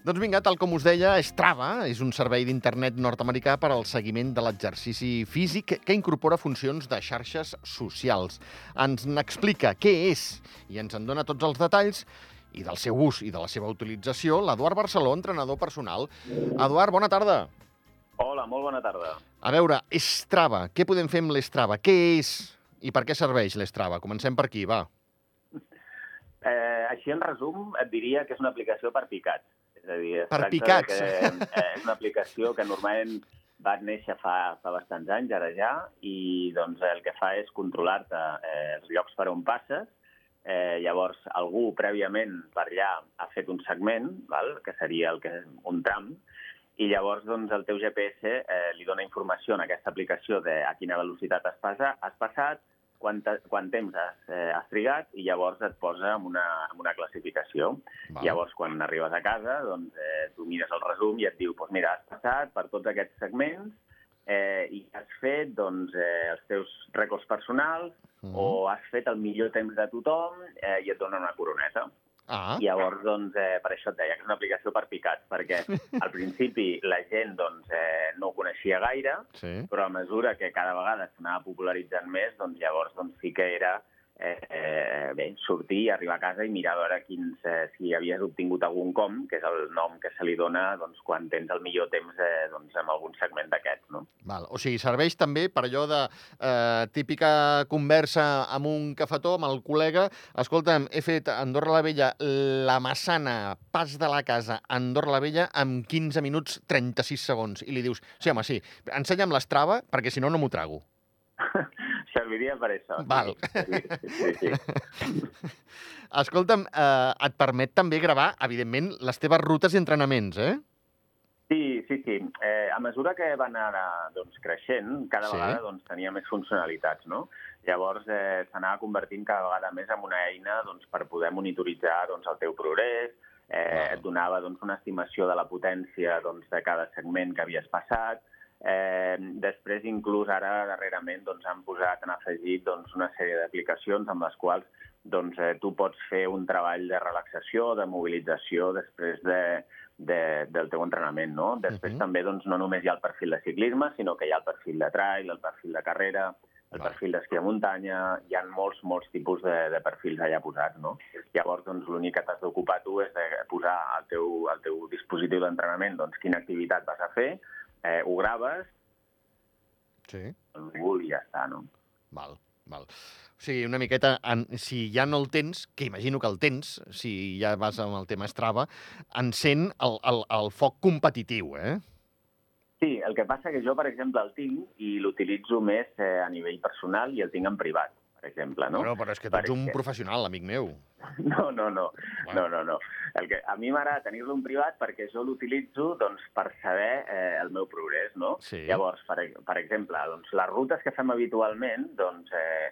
Doncs 0.00 0.16
vinga, 0.16 0.38
tal 0.40 0.56
com 0.56 0.72
us 0.72 0.84
deia, 0.86 1.10
Strava 1.20 1.84
és 1.84 1.98
un 2.00 2.08
servei 2.16 2.46
d'internet 2.48 2.96
nord-americà 2.96 3.58
per 3.60 3.68
al 3.74 3.82
seguiment 3.84 4.30
de 4.32 4.40
l'exercici 4.40 5.26
físic 5.28 5.74
que 5.84 5.92
incorpora 5.92 6.38
funcions 6.40 6.88
de 6.88 7.00
xarxes 7.04 7.52
socials. 7.68 8.38
Ens 8.80 9.04
n'explica 9.04 9.74
què 9.76 9.92
és 10.08 10.22
i 10.72 10.80
ens 10.80 10.96
en 10.96 11.04
dona 11.04 11.26
tots 11.28 11.44
els 11.44 11.60
detalls 11.60 12.06
i 12.56 12.64
del 12.64 12.80
seu 12.80 12.96
ús 12.96 13.20
i 13.28 13.28
de 13.28 13.44
la 13.44 13.52
seva 13.52 13.68
utilització 13.68 14.40
l'Eduard 14.40 14.80
Barceló, 14.80 15.12
entrenador 15.12 15.60
personal. 15.60 16.08
Eduard, 16.32 16.96
bona 16.96 17.12
tarda. 17.12 17.36
Hola, 18.24 18.48
molt 18.48 18.70
bona 18.70 18.80
tarda. 18.80 19.18
A 19.44 19.52
veure, 19.52 19.82
Strava, 20.00 20.64
què 20.72 20.88
podem 20.88 21.12
fer 21.12 21.26
amb 21.26 21.36
l'Strava? 21.36 21.76
Què 21.76 22.00
és 22.16 22.34
i 22.80 22.88
per 22.88 23.04
què 23.04 23.12
serveix 23.12 23.60
l'Strava? 23.60 24.00
Comencem 24.00 24.32
per 24.32 24.48
aquí, 24.48 24.64
va. 24.64 24.86
Eh, 26.40 26.84
així, 26.88 27.12
en 27.12 27.20
resum, 27.20 27.74
et 27.76 27.92
diria 27.92 28.24
que 28.24 28.32
és 28.32 28.40
una 28.40 28.56
aplicació 28.56 28.96
per 28.96 29.10
picats. 29.12 29.44
És 29.80 29.90
a 29.90 29.98
dir, 30.00 30.14
Per 30.30 30.48
picats. 30.52 30.96
Que, 30.96 31.28
eh, 31.28 31.74
és 31.76 31.84
una 31.84 31.96
aplicació 31.96 32.54
que 32.56 32.66
normalment 32.68 33.20
va 33.64 33.76
néixer 33.84 34.16
fa, 34.20 34.56
fa 34.62 34.72
bastants 34.72 35.10
anys, 35.12 35.32
ara 35.36 35.50
ja, 35.56 35.72
i 36.06 36.52
doncs, 36.56 36.82
el 36.92 37.02
que 37.04 37.14
fa 37.18 37.34
és 37.40 37.50
controlar-te 37.56 38.20
eh, 38.48 38.76
els 38.78 38.92
llocs 38.92 39.16
per 39.18 39.28
on 39.32 39.44
passes. 39.44 39.88
Eh, 40.40 40.80
llavors, 40.80 41.18
algú 41.36 41.66
prèviament 41.76 42.38
per 42.54 42.64
allà 42.70 42.94
ha 43.20 43.26
fet 43.34 43.50
un 43.52 43.60
segment, 43.66 44.08
val? 44.30 44.54
que 44.64 44.72
seria 44.78 45.12
el 45.12 45.20
que, 45.20 45.34
un 45.68 45.82
tram, 45.84 46.14
i 46.80 46.88
llavors 46.88 47.26
doncs, 47.28 47.52
el 47.52 47.66
teu 47.68 47.76
GPS 47.82 48.30
eh, 48.40 48.70
li 48.78 48.86
dona 48.88 49.04
informació 49.04 49.56
en 49.56 49.66
aquesta 49.66 49.92
aplicació 49.92 50.40
de 50.44 50.62
a 50.64 50.72
quina 50.78 50.96
velocitat 50.96 51.44
has, 51.50 51.58
passa, 51.60 51.92
has 52.00 52.16
passat, 52.22 52.62
quant, 53.00 53.20
quant 53.48 53.70
temps 53.72 53.96
has, 53.96 54.18
eh, 54.28 54.52
has 54.54 54.68
trigat, 54.70 55.08
i 55.18 55.24
llavors 55.26 55.60
et 55.66 55.76
posa 55.82 56.14
en 56.14 56.26
una, 56.30 56.44
en 56.70 56.80
una 56.80 56.94
classificació. 56.94 57.74
Val. 58.10 58.24
Llavors, 58.26 58.52
quan 58.58 58.80
arribes 58.84 59.12
a 59.16 59.22
casa, 59.24 59.60
doncs, 59.66 59.96
eh, 59.96 60.28
tu 60.36 60.46
mires 60.48 60.70
el 60.70 60.84
resum 60.86 61.18
i 61.18 61.26
et 61.30 61.38
diu, 61.40 61.54
doncs 61.58 61.72
mira, 61.74 61.96
has 61.96 62.04
passat 62.12 62.52
per 62.54 62.68
tots 62.68 62.86
aquests 62.92 63.18
segments 63.24 63.72
eh, 64.30 64.68
i 64.70 64.84
has 64.94 65.08
fet 65.20 65.56
doncs, 65.56 65.94
eh, 65.96 66.30
els 66.36 66.44
teus 66.52 66.76
rècords 66.94 67.26
personals 67.26 67.92
Mhm. 68.22 68.34
o 68.36 68.68
has 68.68 68.82
fet 68.92 69.06
el 69.08 69.16
millor 69.16 69.48
temps 69.50 69.74
de 69.74 69.86
tothom 69.88 70.34
eh, 70.60 70.82
i 70.84 70.90
et 70.92 70.98
dona 70.98 71.16
una 71.16 71.32
coroneta. 71.38 71.86
Ah, 72.30 72.56
I 72.62 72.68
llavors, 72.68 73.02
doncs, 73.02 73.34
eh, 73.34 73.58
per 73.62 73.74
això 73.74 73.90
et 73.90 73.98
deia 73.98 74.14
que 74.14 74.22
és 74.22 74.28
una 74.28 74.36
aplicació 74.38 74.72
per 74.74 74.84
picats, 74.90 75.26
perquè 75.30 75.60
al 76.04 76.10
principi 76.14 76.68
la 76.86 77.00
gent 77.10 77.34
doncs, 77.38 77.70
eh, 77.74 78.12
no 78.22 78.30
ho 78.30 78.36
coneixia 78.36 78.78
gaire, 78.82 79.16
sí. 79.40 79.54
però 79.70 79.88
a 79.88 79.94
mesura 79.94 80.36
que 80.38 80.52
cada 80.54 80.76
vegada 80.78 81.10
s'anava 81.10 81.42
popularitzant 81.46 82.06
més, 82.10 82.36
doncs 82.38 82.60
llavors 82.62 82.94
doncs, 82.94 83.18
sí 83.22 83.34
que 83.34 83.48
era 83.56 83.80
eh, 84.20 84.38
eh, 84.50 85.12
bé, 85.16 85.34
sortir, 85.46 85.90
arribar 85.90 86.16
a 86.18 86.22
casa 86.22 86.44
i 86.44 86.52
mirar 86.52 86.74
a 86.76 86.80
veure 86.82 86.98
quins, 87.06 87.38
eh, 87.48 87.70
si 87.76 87.94
havies 87.96 88.22
obtingut 88.22 88.62
algun 88.66 88.92
com, 88.96 89.22
que 89.30 89.40
és 89.40 89.46
el 89.46 89.70
nom 89.76 89.96
que 90.02 90.12
se 90.16 90.26
li 90.28 90.36
dona 90.38 90.76
doncs, 90.80 91.00
quan 91.06 91.28
tens 91.32 91.50
el 91.50 91.62
millor 91.64 91.88
temps 91.92 92.18
eh, 92.20 92.46
doncs, 92.52 92.76
en 92.76 92.92
algun 92.92 93.16
segment 93.18 93.50
d'aquests. 93.52 93.88
No? 93.94 94.04
Val. 94.28 94.46
O 94.52 94.60
sigui, 94.60 94.78
serveix 94.82 95.16
també 95.18 95.48
per 95.48 95.64
allò 95.66 95.86
de 95.90 96.02
eh, 96.04 96.84
típica 96.94 97.32
conversa 97.70 98.26
amb 98.52 98.70
un 98.70 98.92
cafetó, 98.98 99.36
amb 99.38 99.48
el 99.50 99.62
col·lega. 99.66 100.08
Escolta'm, 100.44 100.90
he 100.92 101.02
fet 101.04 101.32
Andorra 101.32 101.78
la 101.78 101.84
Vella 101.86 102.12
la 102.20 102.78
Massana, 102.82 103.56
pas 103.72 103.96
de 103.98 104.10
la 104.10 104.22
casa 104.26 104.60
Andorra 104.68 105.16
la 105.16 105.24
Vella 105.24 105.48
amb 105.56 105.86
15 105.88 106.22
minuts 106.24 106.60
36 106.68 107.26
segons. 107.32 107.64
I 107.66 107.74
li 107.74 107.84
dius, 107.86 108.02
sí, 108.18 108.30
home, 108.30 108.44
sí, 108.46 108.60
ensenya'm 108.92 109.32
l'estrava 109.32 109.80
perquè 109.90 110.12
si 110.12 110.22
no, 110.22 110.30
no 110.30 110.40
m'ho 110.40 110.52
trago. 110.52 110.82
Serviria 112.12 112.56
per 112.58 112.72
això. 112.74 113.00
Val. 113.06 113.34
Sí, 113.52 113.82
sí, 114.18 114.34
sí, 114.40 114.50
sí. 114.50 115.50
Escolta'm, 116.22 116.64
eh, 116.66 117.12
et 117.28 117.36
permet 117.38 117.72
també 117.76 118.00
gravar, 118.02 118.32
evidentment, 118.42 118.90
les 119.06 119.20
teves 119.22 119.40
rutes 119.44 119.74
i 119.76 119.78
entrenaments, 119.78 120.38
eh? 120.42 120.56
Sí, 121.50 121.84
sí, 121.88 121.96
sí. 122.04 122.16
Eh, 122.46 122.68
a 122.70 122.78
mesura 122.82 123.12
que 123.18 123.28
va 123.38 123.46
anar 123.50 123.70
doncs, 124.14 124.36
creixent, 124.42 125.08
cada 125.10 125.26
Sí. 125.30 125.36
vegada 125.36 125.60
doncs, 125.64 125.82
tenia 125.88 126.10
més 126.14 126.26
funcionalitats, 126.30 127.06
no? 127.10 127.28
Llavors 127.66 128.06
eh, 128.08 128.46
s'anava 128.52 128.78
convertint 128.78 129.24
cada 129.26 129.48
vegada 129.48 129.72
més 129.74 129.90
en 129.90 130.04
una 130.06 130.20
eina 130.28 130.60
doncs, 130.66 130.86
per 130.90 131.06
poder 131.10 131.32
monitoritzar 131.34 132.06
doncs, 132.08 132.26
el 132.30 132.38
teu 132.38 132.54
progrés, 132.54 133.10
eh, 133.48 133.64
Val. 133.74 133.94
et 133.98 134.02
donava 134.02 134.40
doncs, 134.40 134.62
una 134.62 134.74
estimació 134.78 135.26
de 135.26 135.34
la 135.34 135.48
potència 135.48 136.20
doncs, 136.22 136.46
de 136.50 136.62
cada 136.62 136.86
segment 136.94 137.34
que 137.34 137.42
havies 137.42 137.66
passat, 137.68 138.22
Eh, 138.60 139.16
després, 139.40 139.84
inclús 139.88 140.28
ara, 140.28 140.66
darrerament, 140.68 141.22
doncs, 141.24 141.46
han 141.48 141.62
posat, 141.64 142.02
han 142.04 142.12
afegit 142.12 142.64
doncs, 142.66 142.92
una 142.94 143.08
sèrie 143.16 143.38
d'aplicacions 143.40 144.08
amb 144.12 144.26
les 144.26 144.36
quals 144.36 144.66
doncs, 145.02 145.38
eh, 145.40 145.54
tu 145.62 145.72
pots 145.74 145.96
fer 146.10 146.26
un 146.28 146.44
treball 146.46 146.86
de 146.88 146.98
relaxació, 147.00 147.74
de 147.74 147.86
mobilització 147.88 148.72
després 148.76 149.22
de, 149.24 149.64
de, 149.96 150.20
del 150.52 150.68
teu 150.68 150.84
entrenament. 150.84 151.32
No? 151.34 151.54
Després 151.56 151.92
Mhm. 151.94 151.98
també 151.98 152.22
doncs, 152.22 152.44
no 152.46 152.58
només 152.58 152.84
hi 152.84 152.88
ha 152.88 152.98
el 152.98 153.00
perfil 153.00 153.30
de 153.30 153.40
ciclisme, 153.40 153.92
sinó 153.96 154.16
que 154.16 154.26
hi 154.26 154.32
ha 154.32 154.42
el 154.42 154.44
perfil 154.44 154.78
de 154.78 154.90
trail, 154.90 155.30
el 155.30 155.40
perfil 155.40 155.72
de 155.72 155.82
carrera, 155.82 156.34
el 156.70 156.78
Val. 156.78 156.88
perfil 156.90 157.12
d'esquí 157.12 157.34
de 157.34 157.40
muntanya, 157.40 158.20
hi 158.28 158.34
ha 158.34 158.44
molts, 158.44 158.84
molts 158.84 159.08
tipus 159.10 159.40
de, 159.42 159.70
de 159.70 159.80
perfils 159.80 160.20
allà 160.20 160.40
posats. 160.40 160.76
No? 160.78 160.98
Llavors, 161.34 161.64
doncs, 161.64 161.88
l'únic 161.88 162.14
que 162.14 162.22
t'has 162.22 162.40
d'ocupar 162.40 162.82
tu 162.84 163.00
és 163.00 163.12
de 163.14 163.24
posar 163.48 163.96
al 163.96 164.04
teu, 164.06 164.48
al 164.50 164.60
teu 164.60 164.86
dispositiu 164.92 165.40
d'entrenament 165.40 165.96
doncs, 165.96 166.18
quina 166.18 166.38
activitat 166.38 166.84
vas 166.84 167.00
a 167.00 167.08
fer, 167.16 167.40
eh, 167.84 168.02
ho 168.04 168.16
graves, 168.16 168.66
Sí. 170.10 170.18
el 170.58 170.70
Google 170.74 171.04
i 171.06 171.10
ja 171.12 171.20
està, 171.22 171.44
no? 171.48 171.64
Val, 172.10 172.32
val. 172.66 172.82
O 172.82 173.42
sigui, 173.42 173.64
una 173.64 173.78
miqueta, 173.78 174.18
en, 174.26 174.42
si 174.58 174.90
ja 174.92 175.06
no 175.06 175.20
el 175.22 175.28
tens, 175.30 175.68
que 175.78 175.84
imagino 175.86 176.18
que 176.18 176.26
el 176.26 176.38
tens, 176.42 176.80
si 176.90 177.38
ja 177.40 177.54
vas 177.56 177.78
amb 177.78 177.94
el 178.00 178.08
tema 178.10 178.26
Strava, 178.28 178.66
encén 179.14 179.70
el, 179.78 179.98
el, 180.02 180.24
el 180.28 180.50
foc 180.50 180.80
competitiu, 180.82 181.54
eh? 181.56 181.78
Sí, 182.80 182.98
el 183.06 183.14
que 183.14 183.24
passa 183.28 183.52
que 183.52 183.62
jo, 183.62 183.76
per 183.76 183.86
exemple, 183.86 184.20
el 184.24 184.34
tinc 184.34 184.80
i 184.82 184.98
l'utilitzo 184.98 185.60
més 185.60 185.86
eh, 186.00 186.18
a 186.24 186.28
nivell 186.32 186.58
personal 186.64 187.12
i 187.14 187.22
el 187.22 187.30
tinc 187.30 187.46
en 187.46 187.56
privat, 187.60 187.92
per 188.18 188.30
exemple, 188.32 188.66
no? 188.72 188.80
Bueno, 188.82 188.96
però 188.98 189.12
és 189.14 189.20
que 189.20 189.30
tu 189.30 189.36
ets 189.36 189.52
un 189.52 189.66
professional, 189.72 190.24
amic 190.26 190.42
meu. 190.42 190.72
No, 191.30 191.50
no, 191.50 191.70
no. 191.70 191.90
Bueno. 192.24 192.48
No, 192.48 192.48
no, 192.48 192.64
no. 192.64 192.78
El 193.14 193.28
que, 193.28 193.40
a 193.46 193.56
mi 193.56 193.70
m'agrada 193.74 194.04
tenir-lo 194.06 194.34
en 194.36 194.42
privat 194.44 194.78
perquè 194.80 195.08
jo 195.12 195.24
l'utilitzo 195.26 195.94
doncs, 196.00 196.22
per 196.36 196.48
saber 196.62 197.04
eh, 197.10 197.36
el 197.40 197.50
meu 197.54 197.66
progrés, 197.70 198.14
no? 198.16 198.36
Sí. 198.44 198.62
Llavors, 198.68 199.02
per, 199.08 199.18
per 199.46 199.58
exemple, 199.58 199.98
doncs, 200.12 200.32
les 200.38 200.50
rutes 200.52 200.82
que 200.84 200.94
fem 200.94 201.10
habitualment, 201.10 201.90
doncs, 201.98 202.30
eh, 202.32 202.70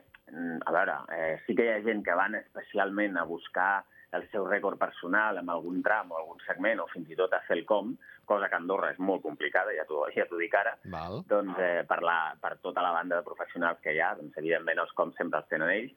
a 0.64 0.74
veure, 0.74 0.98
eh, 1.16 1.36
sí 1.46 1.56
que 1.56 1.66
hi 1.66 1.72
ha 1.72 1.84
gent 1.86 2.04
que 2.06 2.16
van 2.18 2.36
especialment 2.38 3.16
a 3.18 3.26
buscar 3.28 3.72
el 4.16 4.24
seu 4.32 4.46
rècord 4.48 4.78
personal 4.80 5.36
en 5.36 5.50
algun 5.52 5.82
tram 5.84 6.12
o 6.12 6.20
algun 6.20 6.38
segment, 6.46 6.80
o 6.80 6.86
fins 6.92 7.10
i 7.12 7.16
tot 7.18 7.34
a 7.36 7.42
fer 7.44 7.58
el 7.58 7.66
com, 7.68 7.92
cosa 8.28 8.48
que 8.48 8.56
a 8.56 8.60
Andorra 8.60 8.92
és 8.94 9.00
molt 9.00 9.22
complicada, 9.24 9.74
ja 9.76 9.84
t'ho 9.88 10.04
ja 10.14 10.24
dic 10.30 10.54
ara, 10.56 10.74
Val. 10.92 11.22
doncs, 11.28 11.58
eh, 11.60 11.82
per, 11.88 12.00
la, 12.04 12.34
per 12.40 12.56
tota 12.64 12.84
la 12.84 12.92
banda 12.96 13.18
de 13.18 13.26
professionals 13.26 13.80
que 13.84 13.92
hi 13.96 14.00
ha, 14.00 14.14
doncs, 14.16 14.36
evidentment 14.40 14.80
els 14.84 14.94
com 14.96 15.12
sempre 15.18 15.42
els 15.42 15.50
tenen 15.52 15.72
ells. 15.74 15.96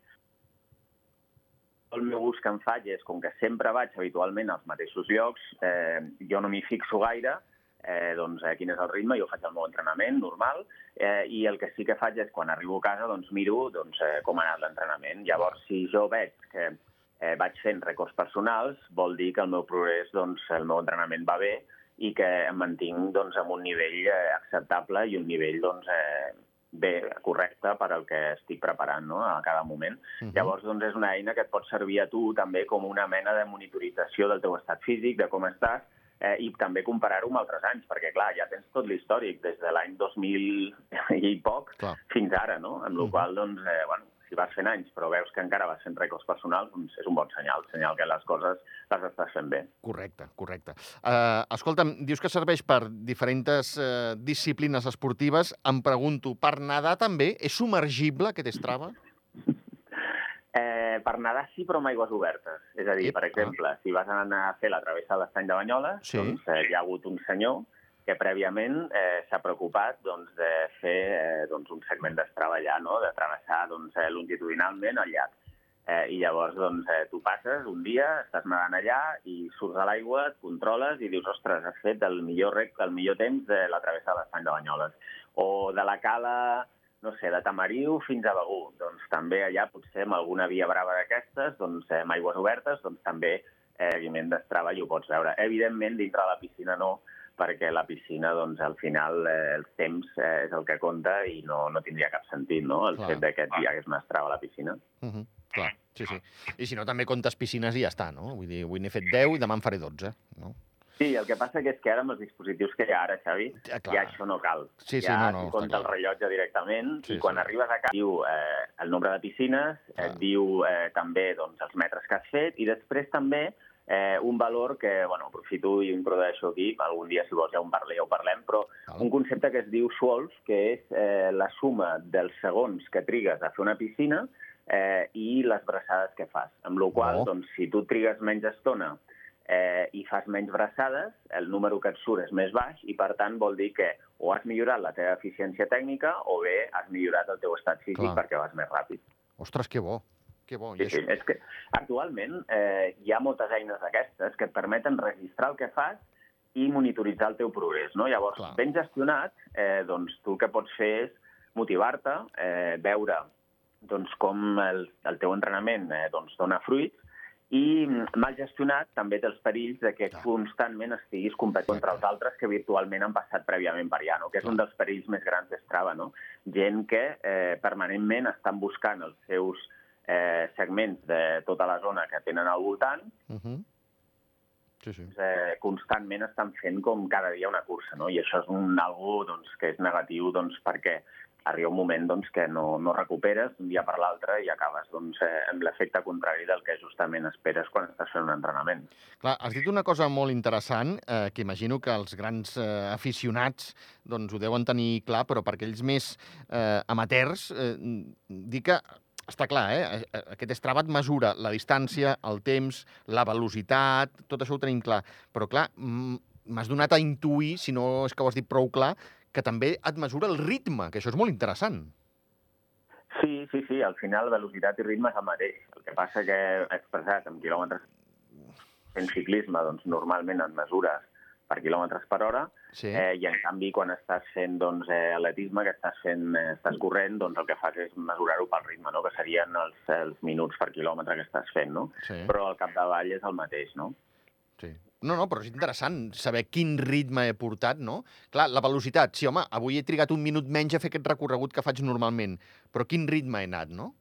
El 2.02 2.08
meu 2.10 2.24
ús 2.32 2.40
que 2.42 2.50
em 2.50 2.58
faig 2.66 2.88
és, 2.90 3.02
com 3.06 3.20
que 3.22 3.30
sempre 3.38 3.72
vaig 3.78 3.94
habitualment 3.94 4.50
als 4.50 4.66
mateixos 4.70 5.10
llocs, 5.14 5.42
eh, 5.62 6.02
jo 6.30 6.40
no 6.42 6.50
m'hi 6.50 6.64
fixo 6.66 7.02
gaire, 7.04 7.36
eh, 7.84 8.14
doncs, 8.18 8.42
eh, 8.44 8.56
quin 8.58 8.72
és 8.74 8.80
el 8.82 8.90
ritme, 8.90 9.18
jo 9.20 9.28
faig 9.30 9.46
el 9.46 9.54
meu 9.54 9.68
entrenament 9.68 10.18
normal, 10.22 10.64
eh, 10.96 11.26
i 11.30 11.46
el 11.52 11.60
que 11.62 11.70
sí 11.76 11.86
que 11.86 11.98
faig 12.00 12.18
és, 12.24 12.32
quan 12.34 12.50
arribo 12.50 12.80
a 12.80 12.86
casa, 12.88 13.10
doncs, 13.12 13.30
miro 13.38 13.68
doncs, 13.74 14.02
eh, 14.02 14.22
com 14.26 14.40
ha 14.40 14.48
anat 14.48 14.66
l'entrenament. 14.66 15.26
Llavors, 15.28 15.62
si 15.68 15.84
jo 15.94 16.08
veig 16.10 16.34
que 16.54 16.72
eh, 16.72 17.36
vaig 17.38 17.62
fent 17.62 17.82
rècords 17.86 18.18
personals, 18.18 18.82
vol 18.98 19.16
dir 19.20 19.32
que 19.36 19.46
el 19.46 19.54
meu 19.54 19.66
progrés, 19.70 20.10
doncs, 20.18 20.44
el 20.58 20.66
meu 20.66 20.82
entrenament 20.82 21.28
va 21.30 21.38
bé 21.42 21.54
i 22.02 22.16
que 22.18 22.30
em 22.50 22.58
mantinc 22.58 23.14
doncs, 23.14 23.38
amb 23.38 23.54
un 23.54 23.62
nivell 23.68 24.00
eh, 24.08 24.32
acceptable 24.40 25.06
i 25.06 25.20
un 25.22 25.30
nivell 25.30 25.62
doncs, 25.62 25.86
eh, 25.94 26.32
bé, 26.72 27.04
correcte 27.22 27.76
per 27.78 27.92
al 27.92 28.06
que 28.08 28.20
estic 28.34 28.62
preparant 28.64 29.06
no? 29.06 29.22
a 29.26 29.42
cada 29.44 29.64
moment. 29.64 29.98
Mhm. 30.22 30.32
Llavors, 30.36 30.64
doncs, 30.64 30.84
és 30.88 30.96
una 30.96 31.14
eina 31.16 31.34
que 31.36 31.42
et 31.42 31.50
pot 31.52 31.66
servir 31.68 32.00
a 32.02 32.08
tu 32.08 32.34
també 32.34 32.66
com 32.66 32.86
una 32.86 33.08
mena 33.08 33.34
de 33.36 33.46
monitorització 33.46 34.28
del 34.32 34.42
teu 34.42 34.56
estat 34.56 34.82
físic, 34.88 35.18
de 35.18 35.28
com 35.28 35.44
estàs, 35.50 35.82
eh, 36.22 36.36
i 36.40 36.52
també 36.58 36.84
comparar-ho 36.84 37.28
amb 37.28 37.38
altres 37.42 37.64
anys, 37.74 37.86
perquè, 37.90 38.14
clar, 38.14 38.34
ja 38.38 38.46
tens 38.48 38.66
tot 38.72 38.86
l'històric, 38.88 39.42
des 39.42 39.60
de 39.60 39.72
l'any 39.72 39.98
2000 39.98 40.74
i 41.32 41.36
poc 41.44 41.76
Clar. 41.78 41.96
fins 42.14 42.32
ara, 42.34 42.60
no? 42.60 42.78
Amb 42.86 42.98
la 42.98 43.04
Mhm. 43.04 43.12
qual 43.12 43.36
doncs, 43.36 43.62
eh, 43.66 43.84
bueno, 43.88 44.06
si 44.32 44.38
vas 44.40 44.54
fent 44.56 44.70
anys 44.72 44.88
però 44.96 45.10
veus 45.12 45.28
que 45.36 45.44
encara 45.44 45.68
vas 45.68 45.82
fent 45.84 45.98
rècords 46.00 46.24
personals, 46.28 46.72
doncs 46.72 46.96
és 47.02 47.08
un 47.10 47.18
bon 47.18 47.28
senyal, 47.36 47.66
senyal 47.74 47.98
que 48.00 48.08
les 48.08 48.24
coses 48.30 48.62
les 48.92 49.04
estàs 49.10 49.34
fent 49.36 49.50
bé. 49.52 49.66
Correcte, 49.84 50.30
correcte. 50.40 50.76
Uh, 51.04 51.44
escolta'm, 51.52 51.98
dius 52.08 52.24
que 52.24 52.32
serveix 52.32 52.64
per 52.64 52.86
diferents 52.90 53.76
uh, 53.76 54.16
disciplines 54.16 54.88
esportives. 54.88 55.52
Em 55.68 55.82
pregunto, 55.84 56.34
per 56.40 56.58
nedar 56.64 56.96
també? 57.02 57.34
És 57.44 57.60
submergible 57.60 58.32
aquest 58.32 58.54
Strava? 58.56 58.92
Eh, 60.52 61.00
per 61.04 61.14
nedar 61.24 61.46
sí, 61.56 61.64
però 61.68 61.80
amb 61.80 61.88
aigües 61.92 62.12
obertes. 62.12 62.64
És 62.76 62.88
a 62.88 62.96
dir, 63.00 63.10
Ep, 63.12 63.16
per 63.16 63.24
exemple, 63.30 63.70
si 63.84 63.94
vas 63.96 64.08
anar 64.12 64.50
a 64.50 64.56
fer 64.60 64.72
la 64.72 64.82
travessa 64.84 65.16
de 65.16 65.22
l'estany 65.24 65.48
de 65.48 65.56
Banyoles, 65.60 66.02
Sí. 66.08 66.18
doncs 66.20 66.48
eh, 66.52 66.66
hi 66.70 66.74
ha 66.76 66.82
hagut 66.84 67.06
un 67.08 67.20
senyor 67.28 67.62
que 68.12 68.20
prèviament 68.20 68.90
eh, 68.92 69.24
s'ha 69.30 69.40
preocupat 69.44 70.02
doncs, 70.04 70.32
de 70.36 70.50
fer 70.82 70.98
eh, 71.16 71.44
doncs, 71.52 71.70
un 71.72 71.84
segment 71.88 72.18
d'estrava 72.18 72.58
allà, 72.60 72.80
no? 72.84 73.00
de 73.04 73.12
travessar 73.16 73.64
doncs, 73.72 73.96
eh, 73.96 74.10
longitudinalment 74.12 75.00
el 75.06 75.14
llac. 75.16 75.38
Eh, 75.88 76.04
I 76.14 76.18
llavors, 76.22 76.58
doncs, 76.60 76.90
eh, 76.92 77.06
tu 77.12 77.22
passes 77.24 77.64
un 77.72 77.82
dia, 77.86 78.08
estàs 78.26 78.44
nedant 78.46 78.76
allà 78.78 79.00
i 79.32 79.48
surts 79.58 79.80
a 79.80 79.88
l'aigua, 79.88 80.28
et 80.30 80.38
controles 80.44 81.00
i 81.02 81.10
dius, 81.14 81.30
ostres, 81.32 81.64
has 81.66 81.80
fet 81.86 82.04
el 82.08 82.20
millor 82.28 82.54
rec, 82.58 82.76
el 82.84 82.92
millor 82.96 83.18
temps 83.22 83.48
de 83.48 83.64
la 83.72 83.80
travessa 83.84 84.12
de 84.12 84.20
l'estany 84.20 84.46
de 84.46 84.52
Banyoles. 84.58 85.16
O 85.42 85.48
de 85.72 85.88
la 85.88 85.98
cala, 86.04 86.36
no 87.08 87.16
sé, 87.22 87.32
de 87.34 87.42
Tamariu 87.46 87.98
fins 88.06 88.28
a 88.28 88.36
Begú. 88.38 88.60
Doncs 88.82 89.08
també 89.14 89.42
allà, 89.48 89.70
potser 89.72 90.04
amb 90.06 90.20
alguna 90.20 90.50
via 90.52 90.68
brava 90.70 91.00
d'aquestes, 91.00 91.56
doncs, 91.64 91.88
eh, 91.90 92.04
amb 92.04 92.18
aigües 92.20 92.44
obertes, 92.44 92.84
doncs 92.84 93.02
també, 93.08 93.38
eh, 93.80 93.90
evidentment, 93.96 94.36
d'estrava 94.36 94.76
i 94.76 94.84
ho 94.84 94.92
pots 94.92 95.10
veure. 95.10 95.34
Evidentment, 95.48 95.98
dintre 95.98 96.22
de 96.22 96.36
la 96.36 96.40
piscina 96.44 96.78
no, 96.78 96.94
perquè 97.38 97.72
la 97.72 97.86
piscina, 97.88 98.32
doncs, 98.38 98.60
al 98.62 98.76
final, 98.78 99.26
eh, 99.28 99.56
el 99.56 99.66
temps 99.80 100.08
eh, 100.18 100.46
és 100.46 100.52
el 100.54 100.66
que 100.66 100.78
compta 100.80 101.22
i 101.26 101.42
no, 101.48 101.70
no 101.70 101.82
tindria 101.82 102.10
cap 102.14 102.26
sentit, 102.30 102.64
no?, 102.64 102.88
el 102.90 102.98
Clar. 103.00 103.10
fet 103.14 103.20
de 103.24 103.34
que 103.34 103.44
et 103.48 103.56
hagués 103.62 103.88
una 103.88 104.00
estrava 104.04 104.28
a 104.28 104.36
la 104.36 104.40
piscina. 104.40 104.76
Uh 105.02 105.10
-huh. 105.10 105.26
Clar, 105.52 105.72
sí, 105.94 106.06
sí. 106.06 106.22
I 106.58 106.66
si 106.66 106.76
no, 106.76 106.86
també 106.86 107.06
comptes 107.06 107.36
piscines 107.36 107.76
i 107.76 107.82
ja 107.82 107.90
està, 107.90 108.12
no? 108.14 108.36
Vull 108.36 108.48
dir, 108.48 108.64
avui 108.64 108.80
n'he 108.80 108.90
fet 108.90 109.04
10 109.12 109.36
i 109.36 109.40
demà 109.40 109.54
en 109.54 109.62
faré 109.62 109.78
12, 109.78 110.14
no? 110.38 110.54
Sí, 110.98 111.16
el 111.16 111.26
que 111.26 111.36
passa 111.36 111.64
que 111.64 111.70
és 111.70 111.80
que 111.82 111.90
ara 111.90 112.02
amb 112.02 112.12
els 112.12 112.20
dispositius 112.20 112.76
que 112.78 112.86
hi 112.86 112.92
ha 112.92 113.04
ara, 113.04 113.18
Xavi, 113.24 113.48
Ja, 113.68 113.80
clar. 113.80 113.96
ja 113.96 114.02
això 114.06 114.26
no 114.28 114.40
cal. 114.40 114.68
Sí, 114.78 115.02
sí, 115.02 115.08
ja 115.08 115.32
no, 115.32 115.46
no, 115.46 115.50
compta 115.50 115.78
el 115.78 115.84
rellotge 115.84 116.30
directament 116.30 117.04
Sí, 117.06 117.16
i 117.16 117.20
quan 117.20 117.36
sí. 117.36 117.40
arribes 117.42 117.70
a 117.70 117.80
casa 117.82 117.92
diu 117.92 118.24
eh, 118.24 118.68
el 118.84 118.90
nombre 118.92 119.10
de 119.10 119.20
piscines, 119.20 119.80
Clar. 119.96 120.06
et 120.12 120.20
diu 120.20 120.64
eh, 120.64 120.92
també 120.94 121.34
doncs, 121.36 121.60
els 121.60 121.76
metres 121.76 122.06
que 122.08 122.16
has 122.16 122.28
fet 122.30 122.54
i 122.60 122.66
després 122.66 123.10
també 123.10 123.54
eh, 123.92 124.18
un 124.22 124.38
valor 124.38 124.78
que, 124.78 125.06
bueno, 125.06 125.26
aprofito 125.28 125.82
i 125.84 125.90
introdueixo 125.92 126.54
aquí, 126.54 126.70
algun 126.80 127.10
dia 127.12 127.26
si 127.28 127.36
vols 127.36 127.52
ja, 127.52 127.60
un 127.60 127.72
parle, 127.74 127.98
ja 127.98 128.06
ho 128.06 128.08
parlem, 128.08 128.46
però 128.48 128.62
un 129.04 129.10
concepte 129.12 129.52
que 129.52 129.66
es 129.66 129.68
diu 129.74 129.90
SWOLF, 129.98 130.38
que 130.48 130.60
és 130.78 130.94
eh, 130.96 131.28
la 131.36 131.50
suma 131.58 131.98
dels 132.00 132.38
segons 132.40 132.88
que 132.94 133.04
trigues 133.04 133.44
a 133.44 133.50
fer 133.52 133.66
una 133.66 133.76
piscina 133.76 134.22
eh, 134.72 135.10
i 135.12 135.42
les 135.44 135.66
braçades 135.68 136.16
que 136.16 136.30
fas. 136.32 136.54
Amb 136.64 136.80
la 136.80 136.88
qual 136.96 137.20
Oh. 137.22 137.26
doncs, 137.28 137.50
si 137.58 137.68
tu 137.68 137.84
trigues 137.90 138.22
menys 138.24 138.48
estona 138.48 138.94
eh, 139.52 139.90
i 139.92 140.06
fas 140.08 140.24
menys 140.32 140.56
braçades, 140.56 141.12
el 141.36 141.52
número 141.52 141.82
que 141.84 141.92
et 141.92 142.00
surt 142.06 142.24
és 142.24 142.32
més 142.32 142.56
baix 142.56 142.80
i, 142.88 142.96
per 142.96 143.12
tant, 143.20 143.36
vol 143.44 143.60
dir 143.60 143.74
que 143.76 143.92
o 144.24 144.32
has 144.32 144.48
millorat 144.48 144.80
la 144.80 144.94
teva 144.96 145.18
eficiència 145.20 145.68
tècnica 145.68 146.16
o 146.32 146.40
bé 146.46 146.70
has 146.72 146.88
millorat 146.96 147.28
el 147.28 147.44
teu 147.44 147.60
estat 147.60 147.84
físic 147.84 148.08
Clar. 148.08 148.16
perquè 148.22 148.40
vas 148.40 148.56
més 148.56 148.72
ràpid. 148.72 149.04
Ostres, 149.42 149.68
que 149.68 149.84
bo, 149.84 150.00
que 150.52 150.60
bo. 150.60 150.76
I 150.76 150.84
Sí, 150.84 150.90
sí. 151.00 151.04
És 151.16 151.24
que 151.28 151.40
actualment 151.80 152.42
eh, 152.52 152.94
hi 153.02 153.16
ha 153.16 153.24
moltes 153.24 153.52
eines 153.56 153.80
d'aquestes 153.82 154.38
que 154.38 154.50
et 154.50 154.56
permeten 154.56 155.00
registrar 155.00 155.54
el 155.54 155.60
que 155.60 155.72
fas 155.76 156.00
i 156.60 156.68
monitoritzar 156.68 157.32
el 157.32 157.38
teu 157.40 157.52
progrés. 157.56 157.96
No? 157.96 158.10
Llavors, 158.12 158.40
Clar. 158.40 158.56
ben 158.60 158.74
gestionat, 158.76 159.36
eh, 159.56 159.84
doncs, 159.88 160.18
tu 160.26 160.36
el 160.36 160.42
que 160.42 160.52
pots 160.52 160.74
fer 160.80 160.96
és 161.06 161.14
motivar-te, 161.56 162.18
eh, 162.44 162.76
veure 162.84 163.22
doncs, 163.88 164.12
com 164.22 164.60
el, 164.62 164.86
el 165.10 165.22
teu 165.22 165.34
entrenament 165.34 165.88
eh, 165.96 166.08
doncs, 166.14 166.36
dona 166.40 166.60
fruits 166.68 167.00
i 167.52 167.84
mm, 167.84 168.16
mal 168.22 168.36
gestionat 168.38 168.88
també 168.96 169.20
té 169.20 169.28
els 169.28 169.40
perills 169.44 169.82
de 169.84 169.92
que 169.96 170.08
Clar. 170.12 170.22
constantment 170.24 170.96
estiguis 170.96 171.36
competint 171.40 171.74
contra 171.74 171.96
els 171.98 172.06
altres 172.08 172.38
que 172.40 172.48
virtualment 172.52 173.04
han 173.08 173.16
passat 173.16 173.44
prèviament 173.48 173.90
per 173.92 174.00
allà, 174.00 174.20
no? 174.22 174.30
que 174.32 174.40
és 174.40 174.46
Clar. 174.46 174.54
un 174.54 174.62
dels 174.62 174.78
perills 174.80 175.10
més 175.12 175.24
grans 175.26 175.52
d'Strava. 175.52 175.96
No? 175.98 176.12
Gent 176.56 176.86
que 176.92 177.04
eh, 177.18 177.58
permanentment 177.64 178.32
estan 178.32 178.62
buscant 178.62 179.04
els 179.08 179.18
seus 179.28 179.60
eh, 180.12 180.50
segments 180.58 181.06
de 181.08 181.22
tota 181.48 181.68
la 181.70 181.80
zona 181.80 182.08
que 182.12 182.24
tenen 182.26 182.48
al 182.48 182.64
voltant, 182.64 183.04
Uh 183.32 183.40
-huh. 183.40 183.64
Sí, 184.84 184.94
sí. 184.94 185.04
eh, 185.18 185.58
constantment 185.62 186.24
estan 186.26 186.54
fent 186.58 186.82
com 186.82 187.08
cada 187.08 187.30
dia 187.30 187.48
una 187.48 187.62
cursa, 187.62 187.96
no? 187.96 188.10
I 188.10 188.18
això 188.18 188.40
és 188.42 188.48
un 188.50 188.80
algo 188.80 189.24
doncs, 189.30 189.52
que 189.60 189.70
és 189.70 189.80
negatiu 189.80 190.32
doncs, 190.32 190.58
perquè 190.66 191.04
arriba 191.50 191.70
un 191.70 191.76
moment 191.76 192.08
doncs, 192.08 192.30
que 192.34 192.48
no, 192.48 192.80
no 192.80 192.94
recuperes 192.94 193.52
d'un 193.58 193.70
dia 193.70 193.84
per 193.86 193.98
l'altre 194.02 194.40
i 194.46 194.50
acabes 194.50 194.90
doncs, 194.94 195.22
eh, 195.22 195.44
amb 195.52 195.64
l'efecte 195.66 196.02
contrari 196.06 196.46
del 196.46 196.64
que 196.66 196.78
justament 196.82 197.26
esperes 197.30 197.70
quan 197.70 197.90
estàs 197.90 198.12
fent 198.14 198.28
un 198.28 198.34
entrenament. 198.34 198.88
Clar, 199.22 199.38
has 199.40 199.54
dit 199.54 199.68
una 199.68 199.84
cosa 199.84 200.10
molt 200.10 200.34
interessant, 200.34 200.98
eh, 201.08 201.30
que 201.34 201.42
imagino 201.42 201.80
que 201.80 201.94
els 201.94 202.16
grans 202.16 202.58
eh, 202.58 202.90
aficionats 202.94 203.76
doncs, 204.04 204.34
ho 204.34 204.42
deuen 204.42 204.66
tenir 204.66 205.04
clar, 205.06 205.26
però 205.30 205.44
per 205.46 205.56
aquells 205.58 205.82
més 205.84 206.16
eh, 206.50 206.82
amateurs, 206.88 207.52
eh, 207.52 207.76
dir 208.30 208.64
que 208.66 208.82
està 209.30 209.48
clar, 209.50 209.66
eh? 209.74 210.02
Aquest 210.36 210.56
Strava 210.58 210.84
et 210.86 210.92
mesura 210.92 211.34
la 211.38 211.52
distància, 211.54 212.16
el 212.28 212.42
temps, 212.46 212.84
la 213.08 213.26
velocitat, 213.28 214.26
tot 214.32 214.42
això 214.42 214.58
ho 214.58 214.62
tenim 214.62 214.82
clar. 214.84 215.02
Però, 215.34 215.48
clar, 215.52 215.68
m'has 215.78 216.72
donat 216.72 216.94
a 216.94 217.02
intuir, 217.02 217.56
si 217.62 217.74
no 217.76 218.06
és 218.08 218.16
que 218.16 218.24
ho 218.24 218.30
has 218.32 218.38
dit 218.38 218.48
prou 218.48 218.70
clar, 218.74 218.96
que 219.32 219.44
també 219.46 219.76
et 219.78 219.98
mesura 219.98 220.28
el 220.28 220.38
ritme, 220.42 220.90
que 220.92 221.00
això 221.00 221.14
és 221.14 221.20
molt 221.20 221.32
interessant. 221.32 221.84
Sí, 223.20 223.46
sí, 223.52 223.62
sí, 223.68 223.82
al 223.84 223.96
final 224.00 224.32
velocitat 224.32 224.80
i 224.80 224.88
ritme 224.88 225.12
és 225.12 225.20
el 225.20 225.28
mateix. 225.28 225.58
El 225.76 225.86
que 225.86 225.96
passa 225.96 226.24
que 226.28 226.38
expressat 226.72 227.28
en 227.28 227.40
quilòmetres 227.44 227.84
en 229.00 229.08
ciclisme, 229.08 229.60
doncs 229.64 229.86
normalment 229.88 230.44
et 230.44 230.56
mesures 230.56 231.08
per 231.52 231.60
quilòmetres 231.64 232.08
per 232.10 232.22
hora, 232.24 232.46
Sí. 232.72 232.88
Eh, 232.88 233.18
I, 233.20 233.26
en 233.28 233.34
canvi, 233.44 233.68
quan 233.76 233.90
estàs 233.92 234.24
fent 234.32 234.54
doncs, 234.62 234.88
eh, 234.88 235.12
atletisme, 235.18 235.66
que 235.68 235.74
estàs, 235.76 235.98
fent, 236.06 236.22
eh, 236.40 236.54
estàs 236.56 236.78
corrent, 236.80 237.18
doncs 237.20 237.42
el 237.42 237.48
que 237.50 237.58
fas 237.60 237.76
és 237.84 237.92
mesurar-ho 238.00 238.46
pel 238.48 238.64
ritme, 238.70 238.94
no? 238.96 239.02
que 239.04 239.12
serien 239.18 239.52
els, 239.60 239.76
els 239.92 240.22
minuts 240.24 240.56
per 240.58 240.70
quilòmetre 240.72 241.18
que 241.20 241.26
estàs 241.28 241.52
fent, 241.52 241.74
no? 241.76 241.90
sí. 242.08 242.22
Però 242.30 242.46
al 242.48 242.56
capdavall 242.56 243.12
és 243.12 243.26
el 243.28 243.36
mateix, 243.36 243.76
no? 243.76 243.90
Sí. 244.64 244.72
No, 245.02 245.18
no, 245.18 245.26
però 245.28 245.42
és 245.44 245.50
interessant 245.52 246.14
saber 246.16 246.46
quin 246.54 246.78
ritme 246.80 247.26
he 247.28 247.34
portat, 247.36 247.80
no? 247.82 248.04
Clar, 248.32 248.48
la 248.54 248.62
velocitat, 248.64 249.16
sí, 249.20 249.28
home, 249.28 249.44
avui 249.52 249.80
he 249.80 249.84
trigat 249.84 250.14
un 250.16 250.22
minut 250.24 250.48
menys 250.48 250.78
a 250.78 250.80
fer 250.80 250.92
aquest 250.94 251.12
recorregut 251.12 251.52
que 251.52 251.64
faig 251.66 251.82
normalment, 251.84 252.38
però 252.72 252.86
quin 252.88 253.08
ritme 253.10 253.42
he 253.42 253.50
anat, 253.50 253.74
no? 253.74 253.92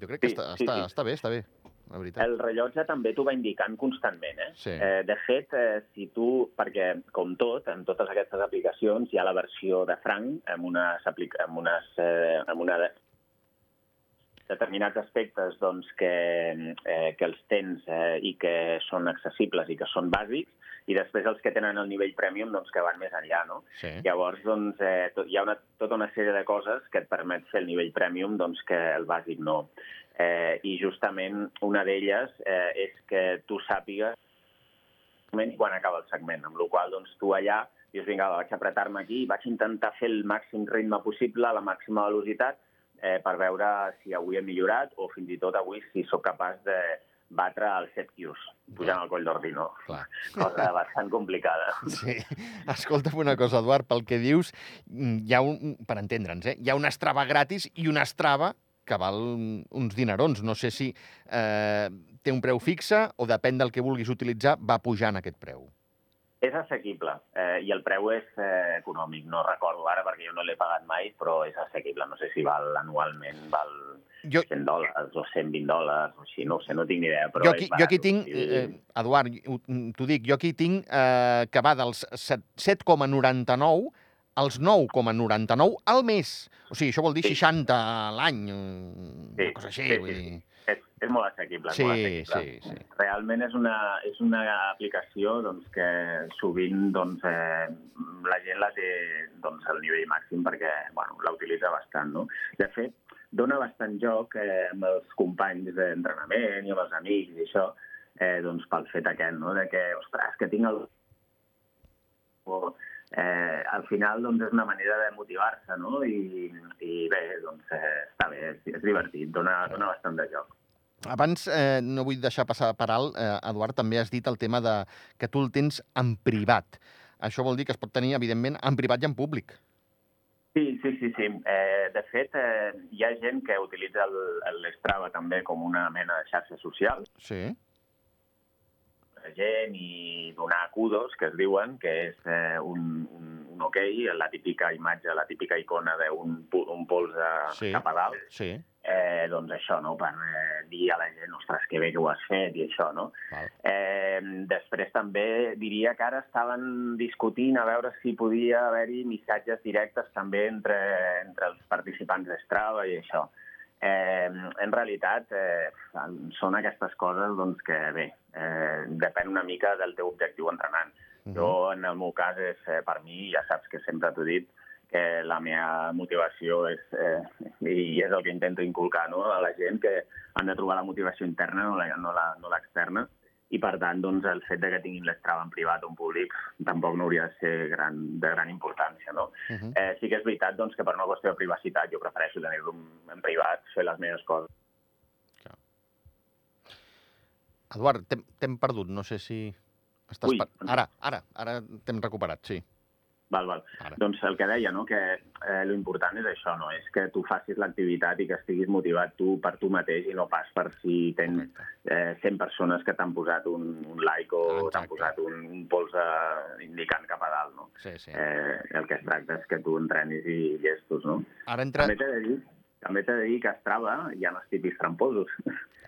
Jo 0.00 0.08
crec 0.08 0.20
que 0.24 0.28
Sí, 0.32 0.34
està, 0.34 0.48
sí, 0.56 0.64
està, 0.64 0.74
sí. 0.80 0.88
està 0.90 1.04
bé, 1.06 1.14
està 1.20 1.30
bé, 1.32 1.44
la 1.90 2.00
veritat. 2.02 2.22
El 2.24 2.38
rellotge 2.40 2.84
també 2.88 3.14
t'ho 3.16 3.24
va 3.26 3.34
indicant 3.36 3.76
constantment, 3.80 4.40
eh? 4.44 4.52
Sí. 4.60 4.74
eh 4.76 5.02
de 5.08 5.16
fet, 5.26 5.52
eh, 5.56 5.82
si 5.94 6.08
tu, 6.14 6.28
perquè 6.58 6.90
com 7.16 7.34
tot, 7.40 7.68
en 7.72 7.84
totes 7.88 8.10
aquestes 8.10 8.40
aplicacions 8.44 9.12
hi 9.12 9.18
ha 9.18 9.26
la 9.26 9.36
versió 9.36 9.84
de 9.88 9.96
franc 10.04 10.50
amb 10.54 10.70
unes, 10.72 11.06
amb 11.08 11.62
unes, 11.64 11.92
eh, 11.98 12.40
amb 12.46 12.66
una 12.66 12.78
de 12.84 12.90
determinats 14.48 14.96
aspectes 14.96 15.58
doncs, 15.60 15.88
que, 15.98 16.12
eh, 16.84 17.10
que 17.18 17.26
els 17.26 17.40
tens 17.52 17.84
eh, 17.86 18.16
i 18.24 18.34
que 18.40 18.78
són 18.88 19.08
accessibles 19.10 19.68
i 19.68 19.76
que 19.76 19.88
són 19.92 20.08
bàsics, 20.10 20.54
i 20.88 20.96
després 20.96 21.26
els 21.28 21.40
que 21.44 21.52
tenen 21.52 21.76
el 21.76 21.88
nivell 21.90 22.14
premium 22.16 22.52
doncs, 22.54 22.72
que 22.72 22.82
van 22.84 22.96
més 23.00 23.12
enllà. 23.12 23.42
No? 23.48 23.60
Sí. 23.80 23.90
Llavors, 24.06 24.40
doncs, 24.46 24.80
eh, 24.80 25.10
tot, 25.16 25.28
hi 25.28 25.36
ha 25.36 25.44
una, 25.44 25.58
tota 25.80 25.98
una 25.98 26.08
sèrie 26.14 26.32
de 26.32 26.44
coses 26.48 26.86
que 26.92 27.02
et 27.02 27.10
permet 27.12 27.44
fer 27.52 27.60
el 27.62 27.68
nivell 27.68 27.92
premium 27.96 28.38
doncs, 28.40 28.64
que 28.68 28.78
el 28.96 29.04
bàsic 29.08 29.42
no. 29.44 29.60
Eh, 30.18 30.58
I 30.66 30.78
justament 30.82 31.44
una 31.62 31.84
d'elles 31.86 32.32
eh, 32.42 32.86
és 32.88 32.94
que 33.06 33.24
tu 33.46 33.60
sàpigues 33.68 34.16
quan 35.30 35.74
acaba 35.76 36.00
el 36.00 36.08
segment, 36.10 36.42
amb 36.48 36.56
la 36.58 36.66
qual 36.72 36.90
doncs, 36.90 37.12
tu 37.20 37.34
allà 37.36 37.60
dius, 37.92 38.06
vinga, 38.06 38.28
vaig 38.32 38.52
apretar-me 38.52 39.02
aquí, 39.02 39.24
vaig 39.28 39.44
intentar 39.48 39.92
fer 39.98 40.10
el 40.10 40.24
màxim 40.28 40.66
ritme 40.68 41.00
possible, 41.04 41.52
la 41.54 41.64
màxima 41.64 42.06
velocitat, 42.08 42.58
eh, 43.00 43.18
per 43.24 43.36
veure 43.40 43.68
si 44.02 44.14
avui 44.14 44.38
he 44.38 44.44
millorat 44.44 44.92
o 44.96 45.08
fins 45.14 45.30
i 45.30 45.38
tot 45.40 45.56
avui 45.56 45.82
si 45.92 46.04
sóc 46.08 46.24
capaç 46.26 46.60
de 46.66 46.78
batre 47.28 47.68
els 47.68 47.90
7 47.94 48.14
quius, 48.16 48.40
pujant 48.76 49.02
al 49.02 49.10
coll 49.10 49.26
d'ordi, 49.26 49.50
no? 49.52 49.68
Clar. 49.84 50.06
Cosa 50.32 50.70
bastant 50.72 51.10
complicada. 51.12 51.74
Sí. 51.98 52.16
Escolta'm 52.68 53.18
una 53.20 53.36
cosa, 53.36 53.60
Eduard, 53.60 53.84
pel 53.88 54.04
que 54.08 54.20
dius, 54.22 54.52
mm, 54.88 55.26
hi 55.28 55.36
ha 55.36 55.42
un, 55.44 55.76
per 55.88 55.98
entendre'ns, 56.00 56.48
eh? 56.52 56.56
hi 56.56 56.70
ha 56.70 56.78
una 56.78 56.92
estrava 56.92 57.26
gratis 57.28 57.68
i 57.74 57.88
una 57.88 58.06
estrava 58.08 58.54
que 58.88 58.96
val 59.00 59.18
uns 59.70 59.94
dinerons. 59.96 60.42
No 60.42 60.54
sé 60.58 60.70
si 60.74 60.90
eh, 61.30 61.88
té 62.24 62.32
un 62.34 62.40
preu 62.44 62.58
fixe 62.62 63.04
o 63.16 63.26
depèn 63.28 63.60
del 63.60 63.70
que 63.74 63.84
vulguis 63.84 64.08
utilitzar, 64.12 64.56
va 64.58 64.80
pujant 64.82 65.20
aquest 65.20 65.36
preu. 65.38 65.66
És 66.40 66.54
assequible 66.54 67.10
eh, 67.34 67.58
i 67.66 67.72
el 67.74 67.80
preu 67.82 68.12
és 68.14 68.26
eh, 68.38 68.76
econòmic. 68.78 69.24
No 69.26 69.40
recordo 69.42 69.88
ara 69.90 70.04
perquè 70.06 70.28
jo 70.28 70.34
no 70.36 70.44
l'he 70.46 70.54
pagat 70.58 70.84
mai, 70.86 71.10
però 71.18 71.40
és 71.48 71.56
assequible. 71.66 72.06
No 72.06 72.16
sé 72.20 72.28
si 72.34 72.44
val 72.46 72.70
anualment, 72.78 73.48
val 73.50 73.72
Jo, 74.26 74.40
100 74.46 74.64
dòlars 74.66 75.14
o 75.18 75.22
120 75.32 75.66
dòlars 75.66 76.14
o 76.18 76.24
així, 76.24 76.44
no 76.46 76.56
ho 76.58 76.62
sé, 76.64 76.74
no 76.74 76.84
tinc 76.86 77.02
ni 77.04 77.06
idea. 77.10 77.28
Però 77.34 77.44
jo, 77.46 77.52
aquí, 77.54 77.68
jo 77.70 77.84
aquí 77.86 77.98
tinc, 78.02 78.26
eh, 78.30 78.64
Eduard, 78.98 79.34
ho- 79.46 79.60
t'ho 79.98 80.06
dic, 80.10 80.24
jo 80.26 80.34
aquí 80.34 80.50
tinc 80.58 80.86
eh, 80.90 81.46
que 81.50 81.62
va 81.62 81.74
dels 81.78 82.04
set- 82.18 82.42
7,99 82.58 83.90
als 84.38 84.60
9,99 84.62 85.80
al 85.90 86.04
mes. 86.06 86.34
O 86.70 86.76
sigui, 86.76 86.92
això 86.92 87.02
vol 87.04 87.14
dir 87.16 87.24
Sí. 87.26 87.34
60 87.34 87.74
a 87.74 88.10
l'any, 88.14 88.44
una 88.52 89.34
Sí, 89.38 89.52
cosa 89.56 89.68
així. 89.72 89.88
sí, 89.88 89.98
vull 89.98 90.14
sí, 90.14 90.22
dir... 90.22 90.42
És, 90.68 90.82
és 91.00 91.08
molt 91.08 91.30
assequible. 91.30 91.72
Sí, 91.72 91.82
molt 91.86 91.94
assequible. 91.96 92.42
sí, 92.42 92.60
sí. 92.68 92.86
Realment 92.98 93.42
és 93.46 93.54
una, 93.56 93.74
és 94.04 94.18
una 94.20 94.42
aplicació 94.70 95.38
doncs, 95.46 95.64
que 95.72 95.86
sovint 96.38 96.90
doncs, 96.92 97.24
eh, 97.24 97.68
la 98.28 98.38
gent 98.44 98.60
la 98.60 98.68
té 98.76 98.88
doncs, 99.40 99.64
al 99.72 99.80
nivell 99.80 100.04
màxim 100.10 100.44
perquè 100.44 100.72
bueno, 100.94 101.16
la 101.24 101.32
utilitza 101.32 101.70
bastant. 101.72 102.12
No? 102.12 102.26
De 102.60 102.68
fet, 102.76 102.92
dona 103.32 103.56
bastant 103.58 103.96
joc 104.02 104.36
eh, 104.36 104.68
amb 104.74 104.84
els 104.90 105.08
companys 105.16 105.72
d'entrenament 105.74 106.68
i 106.68 106.70
amb 106.76 106.84
els 106.84 106.92
amics 107.00 107.32
i 107.40 107.46
això, 107.48 107.70
eh, 108.20 108.38
doncs, 108.44 108.68
pel 108.68 108.84
fet 108.92 109.06
aquest, 109.08 109.40
no? 109.40 109.54
de 109.56 109.64
que, 109.72 109.82
ostres, 110.02 110.36
que 110.38 110.48
tinc 110.52 110.68
el... 110.68 110.84
O, 112.48 112.74
eh, 113.16 113.62
al 113.72 113.86
final 113.88 114.22
doncs, 114.22 114.44
és 114.48 114.54
una 114.56 114.66
manera 114.68 114.98
de 115.04 115.10
motivar-se, 115.16 115.78
no? 115.80 116.02
I, 116.04 116.50
i 116.84 117.08
bé, 117.12 117.22
doncs, 117.44 117.64
eh, 117.72 117.94
està 118.06 118.28
bé, 118.32 118.40
és, 118.52 118.62
és 118.74 118.84
divertit, 118.84 119.30
dona, 119.34 119.60
dona 119.72 119.92
bastant 119.94 120.18
de 120.18 120.28
joc. 120.32 120.54
Abans, 121.06 121.46
eh, 121.54 121.78
no 121.84 122.02
vull 122.04 122.18
deixar 122.20 122.46
passar 122.46 122.72
per 122.76 122.90
alt, 122.90 123.16
eh, 123.16 123.36
Eduard, 123.48 123.76
també 123.78 124.00
has 124.00 124.10
dit 124.10 124.26
el 124.26 124.38
tema 124.38 124.60
de 124.60 124.82
que 125.18 125.28
tu 125.30 125.44
el 125.44 125.52
tens 125.54 125.80
en 125.94 126.16
privat. 126.16 126.80
Això 127.22 127.44
vol 127.46 127.56
dir 127.58 127.66
que 127.66 127.74
es 127.74 127.80
pot 127.80 127.92
tenir, 127.94 128.14
evidentment, 128.18 128.58
en 128.62 128.78
privat 128.78 129.02
i 129.02 129.08
en 129.08 129.14
públic. 129.14 129.54
Sí, 130.58 130.78
sí, 130.82 130.96
sí. 130.98 131.12
sí. 131.14 131.28
Eh, 131.46 131.86
de 131.94 132.02
fet, 132.10 132.34
eh, 132.34 132.72
hi 132.90 133.04
ha 133.04 133.12
gent 133.22 133.44
que 133.46 133.58
utilitza 133.62 134.06
l'Strava 134.58 135.10
també 135.14 135.42
com 135.46 135.62
una 135.62 135.86
mena 135.94 136.18
de 136.18 136.30
xarxa 136.32 136.58
social. 136.58 137.06
Sí. 137.22 137.44
Gent 139.36 139.74
i 139.76 140.32
donar 140.36 140.70
kudos, 140.70 141.14
que 141.18 141.26
es 141.26 141.36
diuen, 141.36 141.78
que 141.78 141.92
és 142.08 142.16
eh, 142.26 142.58
un, 142.60 143.06
un, 143.10 143.28
un 143.54 143.62
ok, 143.62 143.76
la 144.14 144.28
típica 144.30 144.72
imatge, 144.72 145.14
la 145.14 145.26
típica 145.26 145.58
icona 145.58 145.96
d'un 146.00 146.40
un 146.52 146.86
pols 146.86 147.14
de, 147.14 147.30
Sí. 147.58 147.72
cap 147.72 147.86
a 147.86 147.94
dalt. 147.94 148.18
Sí. 148.30 148.52
Eh, 148.88 149.26
doncs 149.28 149.50
això, 149.52 149.82
no?, 149.84 149.96
per 150.00 150.14
eh, 150.14 150.62
dir 150.70 150.86
a 150.92 150.96
la 150.96 151.10
gent, 151.12 151.34
ostres, 151.36 151.66
que 151.68 151.78
bé 151.78 151.90
que 151.92 151.98
ho 152.00 152.06
has 152.08 152.22
fet 152.28 152.54
i 152.56 152.62
això, 152.64 152.86
no? 152.96 153.10
Val. 153.30 153.50
Eh, 153.68 154.20
després 154.48 154.92
també 154.94 155.54
diria 155.60 155.92
que 155.94 156.06
ara 156.06 156.22
estaven 156.24 156.96
discutint 156.96 157.58
a 157.58 157.66
veure 157.68 157.92
si 158.00 158.14
podia 158.16 158.68
haver-hi 158.68 159.02
missatges 159.04 159.60
directes 159.66 160.08
també 160.14 160.46
entre, 160.48 160.78
entre 161.26 161.50
els 161.52 161.60
participants 161.68 162.28
d'Strava 162.30 162.86
i 162.88 162.96
això. 163.02 163.26
Eh, 163.80 164.26
en 164.60 164.72
realitat, 164.72 165.30
eh, 165.30 165.70
són 166.38 166.56
aquestes 166.58 166.94
coses 166.98 167.36
doncs, 167.38 167.60
que, 167.62 167.76
bé, 167.94 168.06
eh, 168.34 168.84
depèn 168.88 169.28
una 169.30 169.44
mica 169.46 169.76
del 169.76 169.94
teu 169.94 170.08
objectiu 170.08 170.50
entrenant. 170.50 170.90
Mhm. 171.24 171.34
Jo, 171.36 171.72
en 171.72 171.84
el 171.84 171.96
meu 171.96 172.12
cas, 172.12 172.36
és, 172.38 172.56
eh, 172.66 172.82
per 172.82 173.00
mi, 173.04 173.30
ja 173.32 173.44
saps 173.46 173.68
que 173.68 173.78
sempre 173.80 174.10
t'ho 174.12 174.22
he 174.22 174.32
dit, 174.32 174.48
que 174.90 175.22
la 175.22 175.38
meva 175.38 175.92
motivació 175.92 176.66
és, 176.68 176.80
eh, 176.96 177.22
i 177.60 178.00
és 178.02 178.10
el 178.10 178.22
que 178.22 178.30
intento 178.30 178.62
inculcar 178.62 179.10
no? 179.10 179.22
a 179.30 179.40
la 179.40 179.52
gent, 179.52 179.78
que 179.82 180.06
han 180.34 180.46
de 180.46 180.54
trobar 180.56 180.76
la 180.76 180.82
motivació 180.82 181.26
interna, 181.26 181.62
no 181.64 181.76
la- 181.76 181.96
no 181.96 182.12
la- 182.12 182.36
no 182.40 182.48
l'externa, 182.48 183.06
i 183.48 183.58
per 183.62 183.74
tant, 183.80 184.02
doncs, 184.04 184.26
el 184.28 184.42
fet 184.44 184.60
de 184.60 184.70
que 184.74 184.80
tinguin 184.84 185.06
l'estrava 185.08 185.44
en 185.46 185.50
privat 185.52 185.84
o 185.84 185.88
en 185.88 185.96
públic 185.96 186.34
tampoc 186.68 186.96
no 186.96 187.06
hauria 187.06 187.28
de 187.28 187.36
ser 187.40 187.52
gran, 187.72 188.00
de 188.20 188.32
gran 188.34 188.50
importància. 188.52 189.14
No? 189.16 189.30
Uh 189.48 189.56
-huh. 189.56 189.72
Eh, 189.74 189.96
sí 190.00 190.08
que 190.08 190.16
és 190.16 190.24
veritat 190.24 190.56
doncs, 190.56 190.76
que 190.76 190.84
per 190.84 190.94
una 190.94 191.08
qüestió 191.08 191.30
de 191.30 191.36
privacitat 191.36 191.92
jo 191.92 191.98
prefereixo 191.98 192.40
tenir-lo 192.40 192.74
en, 193.12 193.20
privat, 193.22 193.62
fer 193.74 193.84
les 193.84 193.98
meves 193.98 194.22
coses. 194.24 194.50
Eduard, 197.76 198.04
t'hem 198.38 198.56
perdut, 198.58 198.88
no 198.88 199.02
sé 199.04 199.18
si... 199.18 199.54
Estàs 200.08 200.30
Ui. 200.30 200.38
per... 200.38 200.48
Ara, 200.66 200.88
ara, 201.00 201.22
ara 201.34 201.60
t'hem 201.84 202.00
recuperat, 202.00 202.40
sí. 202.42 202.62
Val, 203.30 203.46
val. 203.46 203.62
Ara. 203.84 203.96
Doncs 204.00 204.22
el 204.24 204.36
que 204.38 204.46
deia, 204.48 204.70
no? 204.72 204.86
que 204.88 204.98
eh, 205.18 205.62
l'important 205.68 206.16
és 206.20 206.26
això, 206.30 206.54
no? 206.60 206.70
és 206.72 206.86
que 206.94 207.06
tu 207.12 207.22
facis 207.28 207.60
l'activitat 207.60 208.22
i 208.24 208.28
que 208.30 208.38
estiguis 208.38 208.70
motivat 208.72 209.12
tu 209.20 209.36
per 209.44 209.54
tu 209.60 209.68
mateix 209.72 210.08
i 210.08 210.16
no 210.16 210.24
pas 210.32 210.48
per 210.56 210.70
si 210.80 211.12
tens 211.18 211.44
eh, 211.92 212.16
100 212.22 212.40
persones 212.40 212.84
que 212.86 212.96
t'han 212.96 213.12
posat 213.16 213.48
un, 213.52 213.68
un 213.84 214.04
like 214.04 214.36
o 214.36 214.68
t'han 214.72 214.88
posat 214.88 215.20
un, 215.24 215.42
un 215.58 215.66
pols 215.68 215.92
eh, 215.92 216.64
indicant 216.64 217.04
cap 217.10 217.24
a 217.24 217.32
dalt. 217.34 217.56
No? 217.58 217.68
Sí, 217.84 217.92
sí. 218.00 218.14
Eh, 218.16 218.56
el 218.80 218.88
que 218.88 218.96
es 218.96 219.04
tracta 219.04 219.36
és 219.42 219.50
que 219.50 219.60
tu 219.64 219.76
entrenis 219.80 220.24
i 220.24 220.56
llestos. 220.64 221.04
No? 221.04 221.20
Ara 221.52 221.68
entra... 221.68 221.84
També 221.84 222.00
t'he 222.00 222.14
de 222.14 222.22
dir 222.24 222.38
també 222.84 223.02
t'he 223.02 223.16
de 223.18 223.26
dir 223.30 223.40
que 223.42 223.50
a 223.52 223.58
Strava 223.60 223.96
hi 224.14 224.24
ha 224.26 224.34
els 224.34 224.48
típics 224.52 224.78
tramposos, 224.80 225.32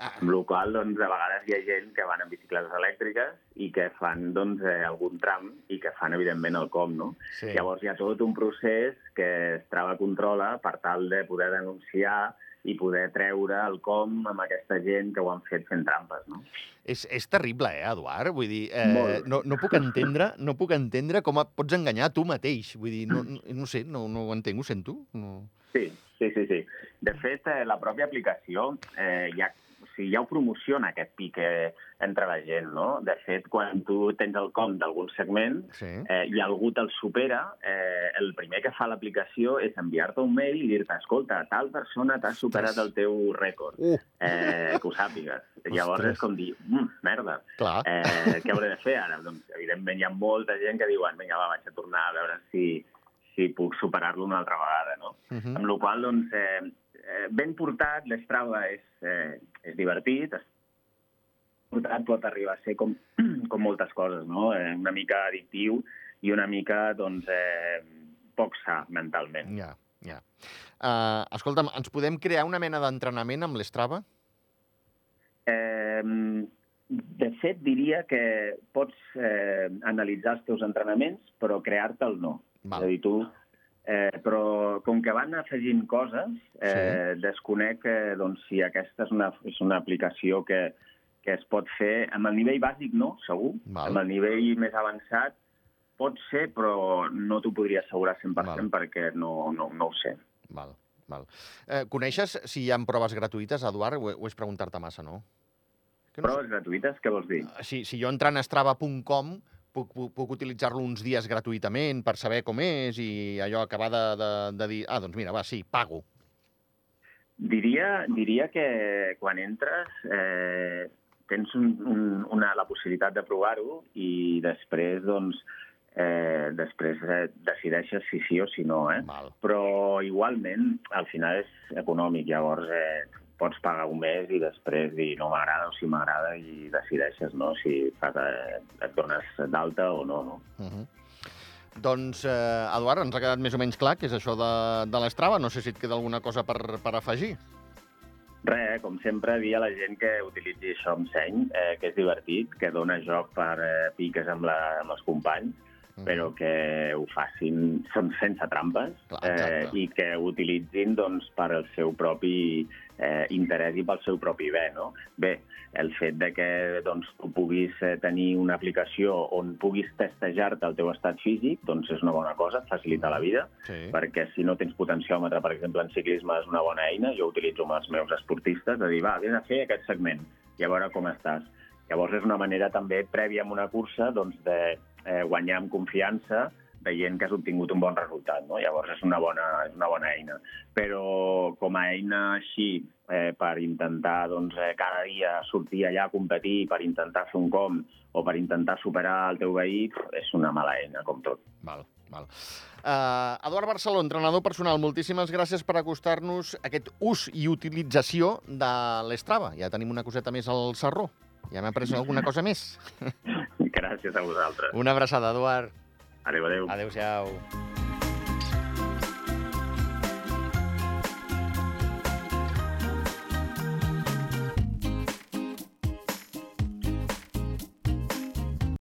Ah, 0.00 0.14
amb 0.16 0.30
la 0.32 0.38
qual 0.48 0.70
cosa, 0.72 0.78
doncs, 0.78 0.96
a 0.96 1.08
vegades 1.12 1.42
hi 1.44 1.52
ha 1.52 1.58
gent 1.66 1.90
que 1.92 2.04
van 2.08 2.22
en 2.24 2.30
bicicletes 2.32 2.72
elèctriques 2.78 3.34
i 3.60 3.66
que 3.74 3.90
fan 3.98 4.30
doncs, 4.32 4.62
eh, 4.64 4.78
algun 4.88 5.20
tram 5.20 5.50
i 5.68 5.76
que 5.82 5.92
fan, 5.98 6.16
evidentment, 6.16 6.56
el 6.56 6.70
com, 6.72 6.94
no? 6.96 7.10
sí. 7.36 7.50
Llavors 7.52 7.84
hi 7.84 7.90
ha 7.92 7.96
tot 7.98 8.24
un 8.24 8.32
procés 8.32 8.96
que 9.18 9.28
Strava 9.66 9.98
controla 10.00 10.54
per 10.64 10.78
tal 10.80 11.04
de 11.12 11.20
poder 11.28 11.50
denunciar 11.52 12.32
i 12.64 12.78
poder 12.80 13.10
treure 13.12 13.60
el 13.66 13.76
com 13.84 14.24
amb 14.28 14.40
aquesta 14.46 14.80
gent 14.84 15.12
que 15.12 15.20
ho 15.20 15.28
han 15.34 15.44
fet 15.52 15.68
fent 15.68 15.84
trampes, 15.84 16.24
no? 16.32 16.40
És, 16.80 17.04
és 17.12 17.28
terrible, 17.28 17.68
eh, 17.76 17.84
Eduard? 17.92 18.32
Vull 18.36 18.48
dir, 18.48 18.66
eh, 18.72 18.88
Molt. 18.96 19.28
no, 19.28 19.44
no, 19.44 19.60
puc 19.60 19.76
entendre, 19.76 20.32
no 20.40 20.56
puc 20.56 20.72
entendre 20.76 21.20
com 21.20 21.44
et 21.44 21.52
pots 21.56 21.76
enganyar 21.76 22.08
tu 22.16 22.24
mateix. 22.24 22.72
Vull 22.80 23.02
dir, 23.02 23.06
no, 23.08 23.20
no, 23.24 23.40
no 23.44 23.68
sé, 23.68 23.84
no, 23.84 24.08
no 24.08 24.24
ho 24.28 24.36
entenc, 24.36 24.64
ho 24.64 24.64
sento. 24.64 25.02
No... 25.12 25.42
Sí, 25.76 25.90
sí, 26.20 26.30
sí. 26.36 26.46
sí. 26.46 26.60
De 27.00 27.16
fet, 27.24 27.48
eh, 27.50 27.64
la 27.66 27.80
pròpia 27.82 28.06
aplicació 28.06 28.74
eh, 28.96 29.30
ja, 29.36 29.50
o 29.80 29.86
sigui, 29.96 30.10
ja 30.12 30.20
ho 30.20 30.26
promociona, 30.28 30.90
aquest 30.92 31.14
pic 31.16 31.38
eh, 31.40 31.72
entre 32.04 32.24
la 32.28 32.38
gent, 32.44 32.68
no? 32.72 33.00
De 33.04 33.12
fet, 33.26 33.46
quan 33.52 33.80
tu 33.84 34.10
tens 34.16 34.36
el 34.36 34.50
com 34.56 34.76
d'algun 34.80 35.08
segment 35.16 35.58
Sí. 35.76 35.88
eh, 36.08 36.22
i 36.32 36.40
algú 36.40 36.70
te'l 36.76 36.88
supera, 36.96 37.40
eh, 37.64 38.08
el 38.20 38.30
primer 38.36 38.60
que 38.64 38.72
fa 38.76 38.86
l'aplicació 38.88 39.58
és 39.60 39.76
enviar-te 39.80 40.20
un 40.20 40.32
mail 40.36 40.60
i 40.62 40.68
dir-te, 40.70 40.96
escolta, 41.00 41.42
tal 41.50 41.68
persona 41.72 42.16
t'ha 42.20 42.32
superat 42.36 42.76
el 42.84 42.92
teu 42.96 43.32
rècord, 43.36 43.76
Uh, 43.80 43.96
eh, 44.20 44.78
que 44.80 44.88
ho 44.88 44.92
sàpigues. 44.92 45.42
Llavors 45.64 46.00
Ostres. 46.00 46.12
és 46.16 46.20
com 46.20 46.36
dir, 46.36 46.54
mm, 46.68 46.86
merda, 47.02 47.40
clar. 47.58 47.82
eh, 47.88 48.40
què 48.44 48.52
hauré 48.52 48.68
de 48.70 48.76
fer 48.84 48.96
ara? 49.00 49.18
Doncs, 49.24 49.44
evidentment, 49.56 49.98
hi 49.98 50.04
ha 50.04 50.10
molta 50.12 50.56
gent 50.60 50.78
que 50.80 50.86
diuen, 50.88 51.16
vinga, 51.20 51.36
va, 51.36 51.48
vaig 51.56 51.68
a 51.68 51.72
tornar 51.76 52.06
a 52.08 52.12
veure 52.16 52.38
si, 52.50 52.84
si 53.40 53.48
puc 53.56 53.76
superar-lo 53.80 54.26
una 54.28 54.38
altra 54.42 54.58
vegada, 54.60 54.96
no? 55.00 55.16
Uh 55.30 55.40
-huh. 55.40 55.56
Amb 55.56 55.66
la 55.66 55.78
qual 55.78 56.02
cosa, 56.02 56.06
doncs, 56.06 56.32
eh, 56.32 56.72
eh, 56.94 57.28
ben 57.30 57.54
portat, 57.54 58.06
l'Strava 58.06 58.66
és, 58.68 58.82
eh, 59.00 59.40
és 59.62 59.76
divertit, 59.76 60.32
és 60.34 60.44
portat 61.70 62.04
pot 62.04 62.24
arribar 62.24 62.54
a 62.54 62.62
ser 62.64 62.76
com, 62.76 62.94
com 63.50 63.62
moltes 63.62 63.92
coses, 63.92 64.26
no? 64.26 64.52
Eh, 64.54 64.74
una 64.74 64.92
mica 64.92 65.26
addictiu 65.28 65.82
i 66.20 66.32
una 66.32 66.46
mica, 66.46 66.92
doncs, 66.92 67.24
eh, 67.28 67.82
poc 68.34 68.56
sa 68.64 68.84
mentalment. 68.88 69.56
Ja, 69.56 69.74
ja. 70.02 70.20
Uh, 70.80 71.24
escolta'm, 71.36 71.68
ens 71.76 71.90
podem 71.92 72.18
crear 72.18 72.44
una 72.44 72.58
mena 72.58 72.80
d'entrenament 72.80 73.42
amb 73.42 73.56
l'Strava? 73.56 74.02
Eh, 75.46 76.02
de 76.90 77.30
fet, 77.40 77.60
diria 77.62 78.02
que 78.10 78.20
pots 78.74 78.94
eh, 79.14 79.68
analitzar 79.86 80.38
els 80.38 80.46
teus 80.48 80.62
entrenaments, 80.66 81.20
però 81.38 81.60
crear-te'l 81.62 82.16
no. 82.18 82.40
Val. 82.64 82.82
És 82.82 82.86
a 82.86 82.90
dir, 82.94 83.02
tu... 83.04 83.18
Eh, 83.90 84.20
però 84.22 84.78
com 84.86 85.00
que 85.02 85.10
van 85.16 85.32
afegint 85.34 85.80
coses, 85.90 86.34
eh, 86.60 86.68
sí. 86.68 87.20
desconec 87.24 87.86
eh, 87.88 88.12
doncs, 88.20 88.42
si 88.46 88.60
aquesta 88.62 89.06
és 89.06 89.10
una, 89.16 89.30
és 89.48 89.56
una 89.64 89.80
aplicació 89.80 90.44
que, 90.46 90.60
que 91.24 91.32
es 91.34 91.42
pot 91.50 91.66
fer 91.78 92.04
amb 92.14 92.28
el 92.30 92.36
nivell 92.38 92.60
bàsic, 92.62 92.92
no, 92.94 93.14
segur. 93.24 93.54
Val. 93.64 93.90
Amb 93.90 94.02
el 94.04 94.12
nivell 94.12 94.52
més 94.60 94.76
avançat 94.78 95.34
pot 96.00 96.16
ser, 96.30 96.46
però 96.54 97.08
no 97.12 97.40
t'ho 97.44 97.52
podria 97.56 97.82
assegurar 97.84 98.16
100% 98.20 98.36
Val. 98.36 98.70
perquè 98.72 99.10
no, 99.16 99.50
no, 99.56 99.68
no 99.76 99.90
ho 99.90 99.96
sé. 100.00 100.14
Val, 100.56 100.72
val. 101.10 101.26
Eh, 101.66 101.84
coneixes 101.92 102.38
si 102.48 102.64
hi 102.64 102.70
ha 102.72 102.78
proves 102.88 103.16
gratuïtes, 103.16 103.64
Eduard? 103.68 104.00
Ho, 104.00 104.14
ho 104.16 104.30
és 104.30 104.38
preguntar-te 104.38 104.80
massa, 104.82 105.04
no? 105.06 105.20
Que 106.14 106.22
no. 106.22 106.28
Proves 106.28 106.48
gratuïtes, 106.50 107.00
què 107.02 107.12
vols 107.12 107.28
dir? 107.30 107.44
si, 107.66 107.84
si 107.88 108.00
jo 108.00 108.12
entrant 108.12 108.40
a 108.40 108.44
strava.com 108.46 109.38
puc, 109.72 109.90
puc, 109.94 110.12
puc 110.16 110.36
utilitzar-lo 110.36 110.82
uns 110.82 111.04
dies 111.06 111.28
gratuïtament 111.30 112.02
per 112.06 112.16
saber 112.20 112.42
com 112.46 112.60
és 112.64 112.98
i 113.02 113.10
allò 113.44 113.64
acabar 113.64 113.90
de, 113.92 114.04
de, 114.20 114.30
de 114.58 114.70
dir, 114.72 114.80
ah, 114.88 115.00
doncs 115.02 115.18
mira, 115.18 115.34
va, 115.36 115.44
sí, 115.46 115.62
pago. 115.64 116.02
Diria, 117.40 118.04
diria 118.12 118.50
que 118.52 118.64
quan 119.20 119.38
entres 119.40 119.88
eh, 120.04 120.90
tens 121.30 121.54
un, 121.56 121.70
un, 121.88 122.02
una, 122.36 122.52
la 122.58 122.66
possibilitat 122.68 123.14
de 123.16 123.24
provar-ho 123.24 123.80
i 123.96 124.42
després, 124.44 125.00
doncs, 125.06 125.38
eh, 125.94 126.50
després 126.58 127.00
eh, 127.06 127.22
decideixes 127.46 128.04
si 128.10 128.20
sí 128.26 128.42
o 128.44 128.48
si 128.50 128.66
no, 128.68 128.82
eh? 128.92 129.00
Val. 129.08 129.32
Però 129.40 129.62
igualment, 130.04 130.74
al 130.98 131.08
final 131.08 131.40
és 131.40 131.78
econòmic, 131.80 132.28
llavors 132.28 132.68
eh, 132.68 133.06
pots 133.40 133.58
pagar 133.64 133.88
un 133.88 134.00
mes 134.02 134.30
i 134.30 134.40
després 134.42 134.94
dir 134.94 135.14
no 135.18 135.30
m'agrada 135.32 135.70
o 135.70 135.74
si 135.78 135.88
m'agrada 135.88 136.36
i 136.36 136.68
decideixes 136.72 137.34
no? 137.34 137.54
si 137.62 137.88
fas, 138.00 138.16
eh, 138.20 138.60
et 138.84 138.96
dones 138.96 139.36
d'alta 139.50 139.90
o 139.96 140.04
no. 140.04 140.22
no? 140.28 140.40
Uh 140.58 140.66
-huh. 140.70 140.86
Doncs, 141.80 142.24
eh, 142.24 142.76
Eduard, 142.76 143.04
ens 143.04 143.14
ha 143.14 143.22
quedat 143.22 143.38
més 143.38 143.54
o 143.54 143.58
menys 143.58 143.78
clar 143.78 143.96
que 143.96 144.06
és 144.06 144.12
això 144.12 144.34
de, 144.36 144.90
de 144.90 145.00
l'Strava. 145.00 145.38
No 145.38 145.50
sé 145.50 145.62
si 145.62 145.70
et 145.70 145.78
queda 145.78 145.94
alguna 145.94 146.20
cosa 146.20 146.42
per, 146.42 146.58
per 146.82 146.94
afegir. 146.96 147.36
Res, 148.44 148.80
com 148.80 148.98
sempre, 149.04 149.38
dir 149.38 149.54
a 149.56 149.60
la 149.60 149.70
gent 149.76 149.98
que 150.00 150.10
utilitzi 150.24 150.72
això 150.72 150.94
amb 150.96 151.10
seny, 151.12 151.42
eh, 151.52 151.76
que 151.80 151.90
és 151.90 151.96
divertit, 151.96 152.54
que 152.60 152.70
dona 152.72 152.98
joc 153.04 153.34
per 153.36 153.56
eh, 153.60 153.90
piques 153.96 154.28
amb, 154.32 154.46
la, 154.48 154.56
amb 154.80 154.94
els 154.96 155.02
companys, 155.04 155.54
Però 156.06 156.30
que 156.36 156.94
ho 156.96 157.06
facin 157.12 157.84
sense 157.92 158.46
trampes 158.48 158.94
Clar, 159.08 159.20
eh, 159.26 159.68
i 159.76 159.86
que 159.92 160.14
ho 160.16 160.30
utilitzin 160.30 160.94
doncs, 160.96 161.26
per 161.36 161.50
al 161.52 161.66
seu 161.74 161.92
propi 161.92 162.66
eh, 162.98 163.26
interès 163.30 163.76
i 163.76 163.84
pel 163.84 164.00
seu 164.04 164.18
propi 164.22 164.50
bé. 164.54 164.70
No? 164.76 164.92
Bé, 165.20 165.40
el 165.72 165.92
fet 165.94 166.16
de 166.18 166.32
que 166.34 166.48
doncs, 166.86 167.06
tu 167.20 167.30
puguis 167.34 167.74
eh, 167.82 167.96
tenir 168.02 168.32
una 168.40 168.56
aplicació 168.58 169.14
on 169.36 169.54
puguis 169.60 169.86
testejar-te 170.00 170.66
el 170.66 170.74
teu 170.78 170.90
estat 170.90 171.20
físic 171.22 171.62
doncs 171.68 171.92
és 171.94 172.02
una 172.02 172.14
bona 172.16 172.34
cosa, 172.38 172.62
et 172.64 172.72
facilita 172.72 173.10
la 173.12 173.20
vida, 173.22 173.46
Sí. 173.68 173.86
perquè 173.92 174.26
si 174.34 174.42
no 174.44 174.56
tens 174.56 174.74
potenciòmetre, 174.74 175.40
per 175.40 175.52
exemple, 175.52 175.82
en 175.82 175.94
ciclisme 175.94 176.40
és 176.40 176.50
una 176.50 176.62
bona 176.66 176.88
eina, 176.90 177.14
jo 177.16 177.30
utilitzo 177.30 177.64
amb 177.64 177.78
els 177.78 177.90
meus 177.90 178.10
esportistes, 178.18 178.78
de 178.78 178.88
dir, 178.88 179.02
va, 179.04 179.18
vés 179.22 179.34
a 179.34 179.44
fer 179.46 179.62
aquest 179.64 179.86
segment 179.86 180.26
i 180.58 180.64
a 180.64 180.68
veure 180.68 180.90
com 180.90 181.06
estàs. 181.06 181.46
Llavors 181.90 182.14
és 182.14 182.26
una 182.26 182.36
manera 182.38 182.68
també 182.70 183.04
prèvia 183.10 183.42
amb 183.42 183.52
una 183.52 183.66
cursa 183.68 184.10
doncs, 184.14 184.36
de 184.46 184.78
eh, 185.04 185.22
guanyar 185.28 185.60
amb 185.60 185.72
confiança 185.72 186.48
veient 186.84 187.18
que 187.18 187.26
has 187.28 187.34
obtingut 187.36 187.72
un 187.74 187.80
bon 187.80 187.96
resultat. 187.96 188.46
No? 188.48 188.58
Llavors 188.60 188.94
és 188.94 189.02
una 189.04 189.20
bona, 189.20 189.46
és 189.68 189.76
una 189.76 189.90
bona 189.92 190.14
eina. 190.14 190.38
Però 190.76 191.52
com 191.60 191.76
a 191.76 191.86
eina 191.92 192.22
així, 192.38 192.70
eh, 193.12 193.32
per 193.36 193.58
intentar 193.60 194.28
doncs, 194.32 194.56
eh, 194.56 194.72
cada 194.78 195.04
dia 195.04 195.40
sortir 195.50 195.84
allà 195.86 196.06
a 196.06 196.12
competir, 196.12 196.66
per 196.68 196.80
intentar 196.82 197.26
fer 197.30 197.40
un 197.40 197.50
com 197.50 197.84
o 198.12 198.24
per 198.24 198.36
intentar 198.36 198.78
superar 198.82 199.30
el 199.30 199.38
teu 199.38 199.52
veí, 199.54 199.84
és 200.18 200.34
una 200.34 200.50
mala 200.52 200.74
eina, 200.80 201.04
com 201.06 201.20
tot. 201.22 201.40
Val, 201.62 201.84
val. 202.10 202.26
Uh, 202.80 203.36
Eduard 203.46 203.68
Barceló, 203.68 204.00
entrenador 204.00 204.42
personal, 204.42 204.80
moltíssimes 204.80 205.30
gràcies 205.30 205.62
per 205.62 205.76
acostar-nos 205.76 206.56
aquest 206.64 206.88
ús 206.98 207.28
i 207.34 207.46
utilització 207.46 208.38
de 208.48 208.72
l'Estrava. 209.06 209.52
Ja 209.58 209.70
tenim 209.70 209.92
una 209.92 210.02
coseta 210.02 210.32
més 210.32 210.48
al 210.48 210.74
Sarró. 210.74 211.10
Ja 211.52 211.62
m'ha 211.62 211.70
après 211.74 211.92
alguna 211.94 212.22
cosa 212.22 212.42
més. 212.42 212.78
Gràcies 213.74 214.16
a 214.16 214.20
vosaltres. 214.26 214.70
Una 214.74 214.90
abraçada, 214.92 215.30
Eduard. 215.32 215.70
Adéu, 216.24 216.46
adéu. 216.46 216.70
Adéu-siau. 216.70 217.69